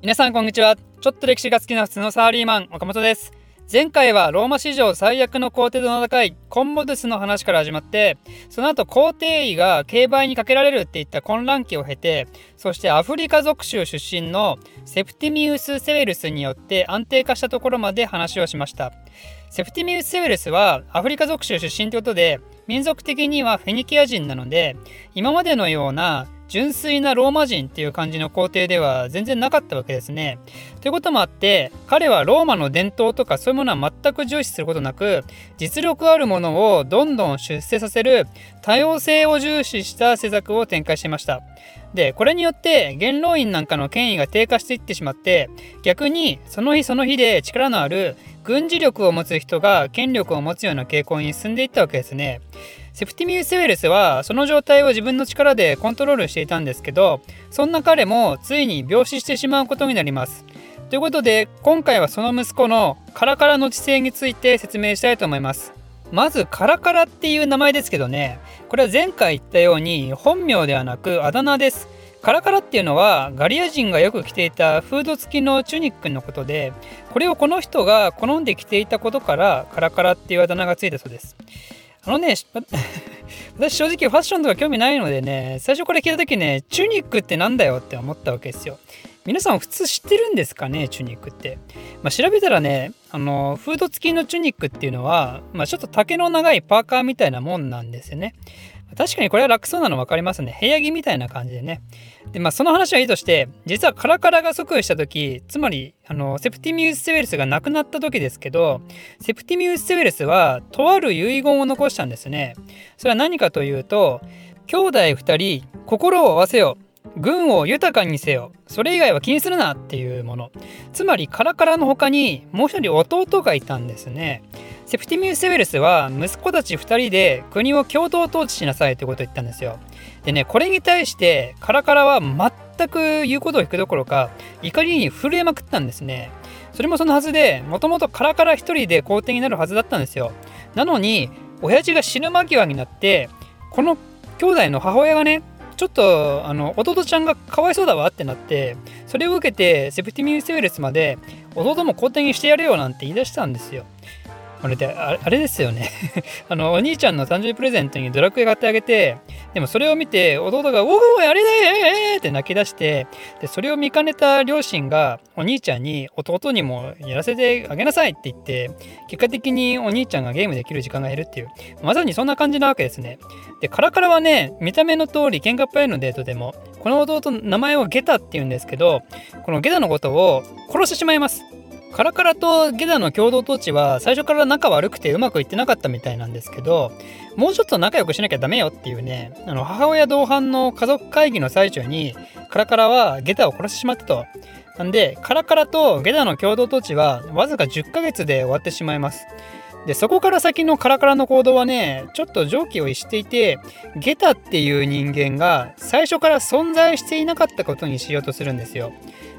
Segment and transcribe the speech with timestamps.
[0.00, 0.76] 皆さんこんにちは。
[0.76, 3.32] ちょっと歴史が好きな普通のサラリーマン岡本です。
[3.70, 8.16] 前回はローマ史上最悪の皇帝と名高いコンモドゥスの話から始まって
[8.48, 18.92] その後皇帝位が競売にかけられるっていった混乱期を経てそしてアフリカ属州出身のセプティミウス・セウェルスによって安定化したところまで話をしました。
[19.50, 22.38] セプティミウス・セウェルスはアフリカ属州出身ということで
[22.68, 24.76] 民族的にはフェニキア人なので
[25.16, 30.38] 今までのような純粋なローマ人っていう感じの皇帝では全然なかったわけですね。
[30.80, 35.24] ということもあって彼はローマの伝統とかそういうものは全く重視することなく
[35.58, 38.26] 実力あるものをどんどん出世させる
[38.62, 41.42] 多様性を重視した施策を展開していました。
[41.94, 45.48] でこれによって元老院なんかの権威が低下していってしまって
[45.82, 52.40] 逆にその日その日で力のある軍事力を持つ人が権力を持つような傾向に進んでいったわけですね。
[52.98, 60.44] セプティミウス・ウェルスはその状態を自分の力でコントロールしていたんですけどそんな彼もついに病死してしまうことになります。
[60.90, 65.72] ということで今回はその息子のカラカラの知性について説明したいと思います。
[66.10, 71.86] まずカラカラっていう名前ですけどねこれは前回言ったように本名ではなくあだ名です。
[72.20, 76.72] カラカラっていうのはガリア人がよく着ていたフード付きのチュニックのことで
[77.12, 81.36] これをこの人が好んで着ていたことからカラカラっていうあだ名がついたそうです。
[82.08, 82.34] あのね、
[83.58, 88.78] 私正直ファッションとか興味ないのでね、最初これ着た時ね、チュニックってなんだよって思ったわけですよ。
[89.28, 91.58] 皆さん普通知ってるんですかね、チュニックって。
[92.02, 98.34] まあ、調べたらね、あの、フード付きのチュニックっていうのは、まあ、ちょっと丈の長いパーカーみたいなもんなんですよね。
[98.96, 100.56] 確かにこれは楽そうなの分かりますね。
[100.58, 101.82] 部屋着みたいな感じでね。
[102.32, 108.80] で、まあその話はいいとして、実はカラカラが即位した時、つまり、あの、セプティミウス・セウェルスが亡くなった時ですけど、
[109.20, 112.54] セプティミウス・セウェルスは、とある遺言を残したんですね。
[112.96, 114.22] それは何かというと、
[114.66, 116.87] 兄弟二人、心を合わせよう。
[117.18, 118.52] 軍を豊かにせよ。
[118.66, 120.50] それ以外は気にするなっていうもの。
[120.92, 124.42] つまりカラカラの他にもう一人弟がいたんですね。
[124.86, 129.78] セプティミウス・セベルスは息子たち2人で国を共同統治しなさいということを言ったんですよ。
[130.24, 134.30] でね、これに対してカラカラは全く言うことを引くどころか
[134.62, 136.30] 怒りに震えまくったんですね。
[136.72, 140.32] それもそのはずで、もともとカラカラ1人で皇帝になるはずだったんですよ。
[140.74, 143.28] なのに、親父が死ぬ間際になって、
[143.70, 143.96] この
[144.38, 145.42] 兄弟の母親がね、
[145.78, 151.18] ちょっとあの弟ちゃんがかわいそうだわってなってそれを受けてセプティミウス・ウェルスまで
[151.54, 153.84] 弟も後転にしてやれよなんて言い出したんですよ。
[154.60, 155.90] あれであれですよね。
[156.48, 159.16] あのお兄ちゃんの誕生日プレゼントにドラクエ買ってあげて
[159.54, 161.50] でもそれを見て弟が「おおあれだ
[162.12, 163.06] えー!」って泣き出して
[163.40, 168.70] でそれを見かねた両親がお兄ちゃんに弟にもやらせてあげなさいって言って
[169.08, 171.48] 結果的にお兄ちゃんがゲームできる時間が減るっていう。
[171.82, 173.18] まさにそんな感じなわけですね。
[173.60, 179.02] でカラカラはね見た目の通り喧嘩っぱいのデートでもこの弟の名前をゲタって言うんですけど
[179.44, 181.44] このゲタのことを殺してしまいます。
[181.92, 186.92] カラカラとゲダの共同統治は最初から仲悪くてうまくいってなかったみたいなんですけど
[187.36, 192.14] もうちょっと仲良くしなきゃダメよっていうねあの母親同伴の家族会議の最中に
[192.50, 194.26] カラカラはゲダを殺してしまったと。
[194.78, 199.26] なんでカラカラとゲダの共同統治はわずか10ヶ月で終わってしまいます。
[199.86, 203.58] でそこから先のカラカラの行動はねちょっと常軌を逸していて
[203.96, 208.92] ゲタっていう人間が最初から存在していなかったことにしようとするんですよ。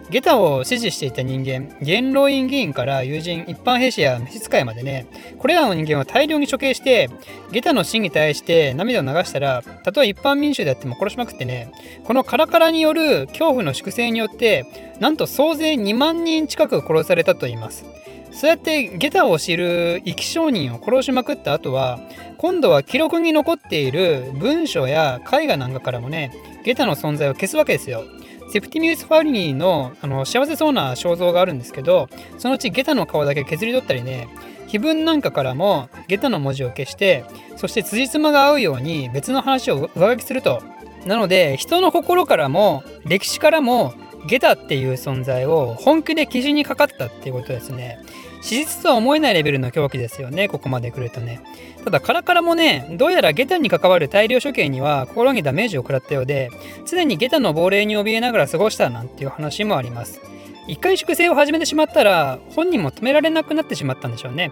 [0.10, 7.10] ゲタを支持していた人間元老院議員から友人一般兵士や召使いまでねこれらの人間を大量に処刑して
[7.52, 11.72] ゲタの死に対して涙を流したらたとえ一般民衆であっても殺しまくってね
[12.04, 17.86] このカラカラによる恐怖の粛清によってなんと総勢2万人近く殺されたといいます。
[18.32, 22.00] そうやってゲタを知る生き証人を殺しまくった後は
[22.38, 26.32] 今度は記録に残っている文書や絵画なんかからもね
[26.64, 28.04] ゲタの存在を消すわけですよ。
[28.52, 34.28] セプティミウス・ファリニーのあの幸せそうな肖像があるんですけどそのうちゲタの顔だけ削り取ったりね
[34.68, 37.26] 碑文なんかからもゲタの文字を消して
[37.58, 40.62] そして辻褄が合うように別の話を上書きすると。
[41.06, 43.94] なので人の心からも歴史からも
[44.28, 48.00] ゲタっていう存在を本気で記事にかかったっていうことですね。
[48.42, 51.42] 史実とは思えないレベルの狂気ですよねここまで来るとね。
[51.84, 56.50] ただカラカラもねどうやらゲタに関わる大量処刑には心にダメージを食らったようで
[56.86, 60.22] 常にゲタの亡霊に怯えながら過ごしたなんていう話もあります。
[60.68, 64.52] 一回粛清を始めてしまったら本人も止められなくなってしまったんでしょうね。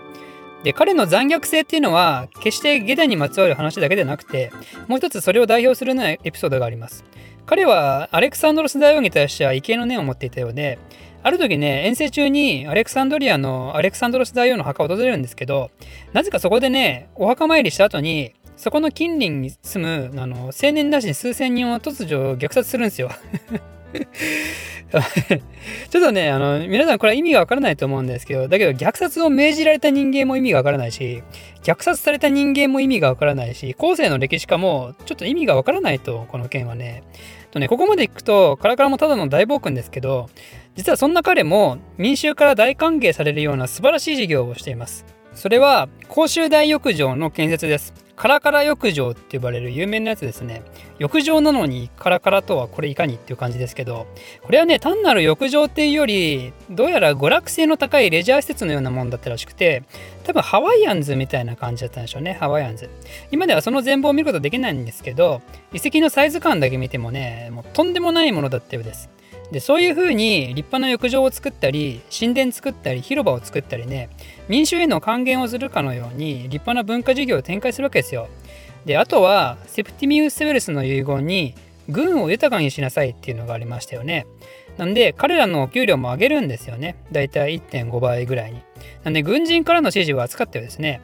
[0.63, 4.51] で彼の残虐性っていうのは決してゲタにまつわる話だけでなくて
[4.87, 7.05] もう一つそれを代表するようなエピソードがあります。
[7.47, 10.77] 彼はアレクサンドロス大王に対しては畏敬の念を持っていたようで
[11.23, 15.71] ある時ね、遠征中にアレクサンドリアのアレクサンドロス大王の墓を訪れるんですけど、
[16.13, 23.09] なぜかそこでね、お墓参りした後に、そこの近隣に住むあの青年男子数千人を突如虐殺するんですよ。
[25.89, 31.23] ちょっとね、あの、皆さんこれは意味がわからないと思うんですけど、だけど虐殺を命じられた人間も意味がわからないし、
[31.63, 37.03] 虐殺された人間も意味がわからないし、後世の歴史家もちょっと意味がわからないと、この件はね。
[37.51, 40.29] とね、ここまで行くと、カラカラもただの大暴君ですけど、
[40.75, 45.05] 実はそんな彼も民衆から大歓迎されるような素晴らしい事業をしています。
[45.33, 48.06] それは公衆大浴場の建設です。
[48.17, 50.63] カラカラ浴場って呼ばれる有名なやつですね。
[50.97, 54.07] 浴場なのにカラカラとはこれいかにっていう感じですけど、
[54.41, 59.83] これはね、単なる浴場っていうより、どうやら娯楽性の高いレジャー施設のようなもんだったらしくて、
[60.23, 62.89] 多分ハワイアンズみたいな感じだったんでしょうね、ハワイアンズ。
[63.29, 69.11] 今ではその全貌を見ることできないんですけど、遺跡のサイズ感だけ見てもね、もうとんでもないものだったようです。
[69.51, 74.09] でそういうふうに立派な浴場を作ったり神殿作ったり広場を作ったりね
[74.49, 78.27] 民衆への還元をするかのように立派な文化事業を展開するわけですよ。
[78.85, 81.55] であとはセプティミウス・セベルスの遺言に
[81.89, 84.25] 軍を豊かにしなさいっていうのがありましたよね。
[84.77, 86.95] なんで彼らのお給料も上げるんですよね。
[87.11, 88.61] だいたい1.5倍ぐらいに。
[89.03, 91.01] なんで軍人からの指示を扱ったようですね。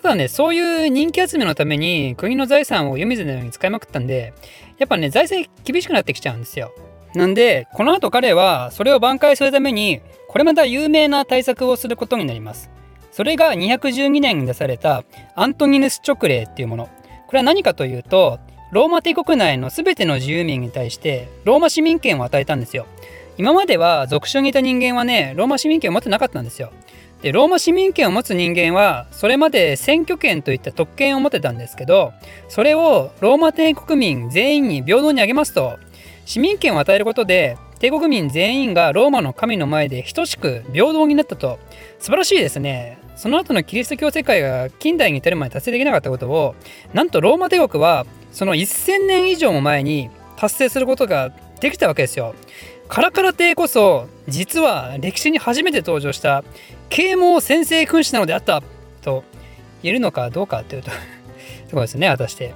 [0.00, 4.32] ただね、そういう人気集めのために国の財産を湯水のように使いまくったんで、
[4.78, 6.72] やっぱね、財政厳しくなってきちゃうんですよ。
[7.14, 12.70] なんで、この後彼はそれを挽回するために、これまた有名な対策をすることになります。
[13.12, 16.88] それが212年に出されたアントニヌス勅令っていうもの。
[17.26, 18.38] これは何かというと、
[18.70, 22.86] ローマ帝国内の全ての自由民に対してローマ市民権を与えたんですよ。
[23.38, 26.70] 今までは属州にいた人間はね、ローマ市民権を持ってなかったんですよ。
[27.22, 32.12] で、ローマ市民権を持つ人間は、それまで選挙権といった特権を持ってたんですけど、
[32.48, 35.78] それをローマ帝国民全員に平等にあげますと、
[36.28, 41.58] 市民権を与えることで帝国民全員がローマの神の前で等しく平等になったと
[41.98, 42.98] 素晴らしいですね。
[43.16, 46.54] その後のキリスト教世界が近代に至るまで達成できなかったことを
[46.92, 52.34] なんとローマ帝国はその1000年以上も前に達成することができたわけですよ。
[52.88, 56.44] カラカラ帝こそ実は歴史に初めて登場した
[56.90, 58.62] 啓蒙先制君主なのであった
[59.00, 59.24] と
[59.82, 60.90] 言えるのかどうかというと
[61.70, 62.52] そうですね果たして。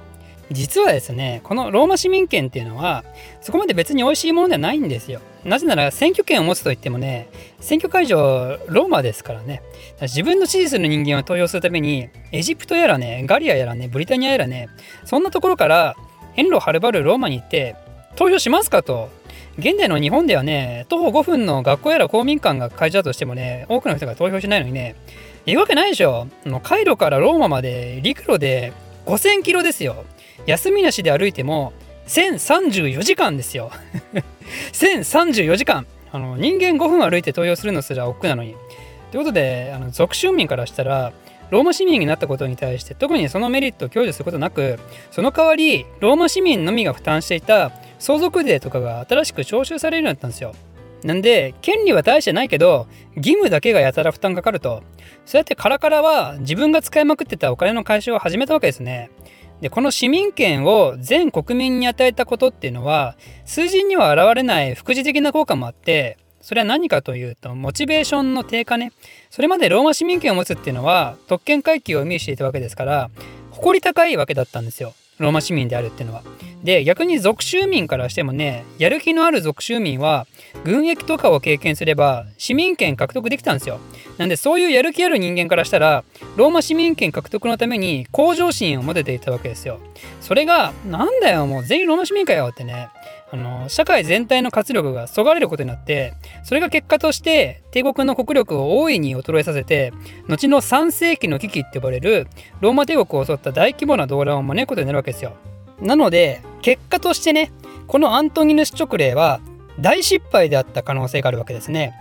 [0.53, 3.03] 実はですねこのローマ市民権っていうのは
[3.41, 5.19] そこまで別に美味しいものではないんですよ。
[5.43, 7.27] なぜなら選挙権を持つといってもね
[7.59, 9.61] 選挙会場ローマですからね。
[10.01, 14.69] 自分の支持する人間を投票するためにエジプトやらねガリアやらねブリタニアやらね
[15.03, 15.95] そんなところから
[16.35, 17.75] 遠路はるばるローマに行って
[18.15, 19.09] 投票しますかと。
[19.57, 24.95] 現代の日本ではね徒歩5分の学校やら公民館が会場だとしてもね多くの人が投票しないのにね
[25.45, 26.27] 言うわけないでしょ。
[26.63, 28.73] カイロからローマまで陸路で
[29.05, 30.05] 5000キロですよ。
[30.45, 31.73] 休みなしで歩いても
[32.07, 33.71] 1034時間ですよ。
[34.73, 35.85] 1034時間。
[36.11, 38.55] あの人間5分歩いて投票するのすら億劫なのに。
[39.11, 41.11] ということであの属州民からしたら
[41.49, 44.79] ローマ市民になったことに対して特にそのメリットを享受することなく
[45.11, 50.53] その代わりローマ市民のみが負担していた相続税とかが新しく徴収されるようになったんですよ。
[51.03, 54.83] なんで権利は大してないけど義務だけがやたら負担かかると。
[55.25, 59.09] そうやってカラカラは自分が使いまくってたお金の回収を始めたわけですね。
[59.63, 63.15] でこの市民権を全国民に与えたことっていうのは
[63.45, 68.91] 数字には現れない副次的な効果もあってそれは何かというとモチベーションの低下ね。
[69.29, 73.09] それまでローマ市民権を持つっていうのは特権階級を意味していたわけですから
[73.51, 74.93] 誇り高いわけだったんですよ。
[75.19, 76.23] ローマ市民であるっていうのは。
[76.63, 80.27] で逆に属州民からしてもねやる気のある属州民は
[80.63, 83.79] 軍役とかを経験すれば市民権獲得できたんですよ。
[84.17, 86.05] なんでそういうやる気ある人間からしたら
[86.37, 89.79] ローマ市民権獲得のために向上心を持てていたわけですよ。
[90.21, 92.87] それがなんだよもう全員ローマ市民かよってね
[93.31, 99.91] あの社会全体の活力がそがれることになってそれが結果として帝国の国力を大いに衰えさせて
[100.27, 102.27] 後の3世紀の危機って呼ばれる
[102.61, 105.33] ローマ帝国を襲った大規模な動乱を招くことになるわけですよ。
[105.81, 107.51] なので結果としてね
[107.87, 109.41] このアントニヌス直令は
[109.79, 111.93] 大失敗であった可能性があるわけですね。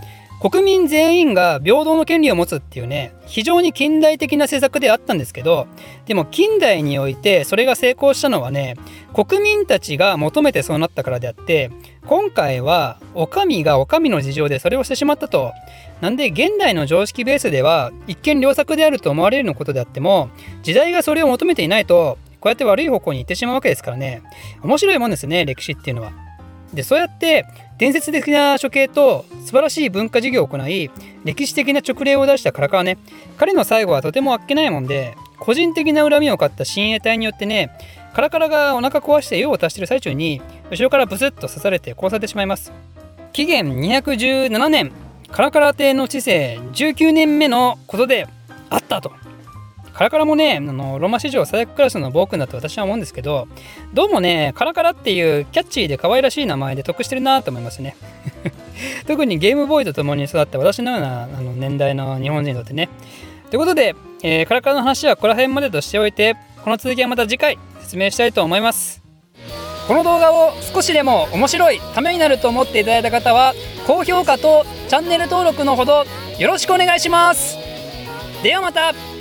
[0.43, 5.69] 国民全員が平等の権利を持つっていうね非常に近代的な施策であったんですけど
[6.05, 8.75] でも近代においてそれが成功したのはね
[9.15, 11.71] 国民たちが求めてそうなったからであって
[12.07, 15.53] 今回はお上がお上の事情でそれをしてしまったと
[16.01, 20.29] なんで現代の常識ベースでは一見良作であると思われるのことであっても
[20.65, 24.25] 時代がそれを求めていないとこうやって悪い方向に行ってしまうわけですからね
[24.65, 26.32] 面白いもんですね歴史っていうのは。
[26.73, 27.47] でそうやって
[27.79, 30.91] 伝説的な処刑と素晴らしい文化事業を行い
[31.25, 32.99] 歴史的な直令を出した唐川ね。
[33.37, 37.71] 彼の最後はとてもあっけないもんで個人的な恨みを買った親衛隊によってね
[38.15, 42.73] カラカラがお腹壊して用を足してる最中に後ろからブスッと刺されて殺されてしまいます。
[43.33, 44.93] 紀元217年
[45.31, 48.29] カラカラ帝の治世19年目のことで
[48.69, 49.13] あったと。
[49.95, 53.47] カラカラもねあのローマ史上最悪クラスの暴君だと私は思うんですけど
[53.93, 57.97] どうもねカラカラっていうキャッチーで可愛らしい名前で得してるなと思いますね。
[59.07, 62.89] 特にゲームボーイと共に育った私のようなあの年代の日本人にとってね。
[63.51, 69.03] ということで、えー、カラカラの話はここら辺までとしておいてこの続きはまた次回説明したいと思います。
[69.87, 73.53] この動画を少しでも面白いためになると思っていただいた方は
[73.87, 76.05] 高評価とチャンネル登録のほど
[76.39, 77.59] よろしくお願いします。
[78.43, 79.12] ではまた。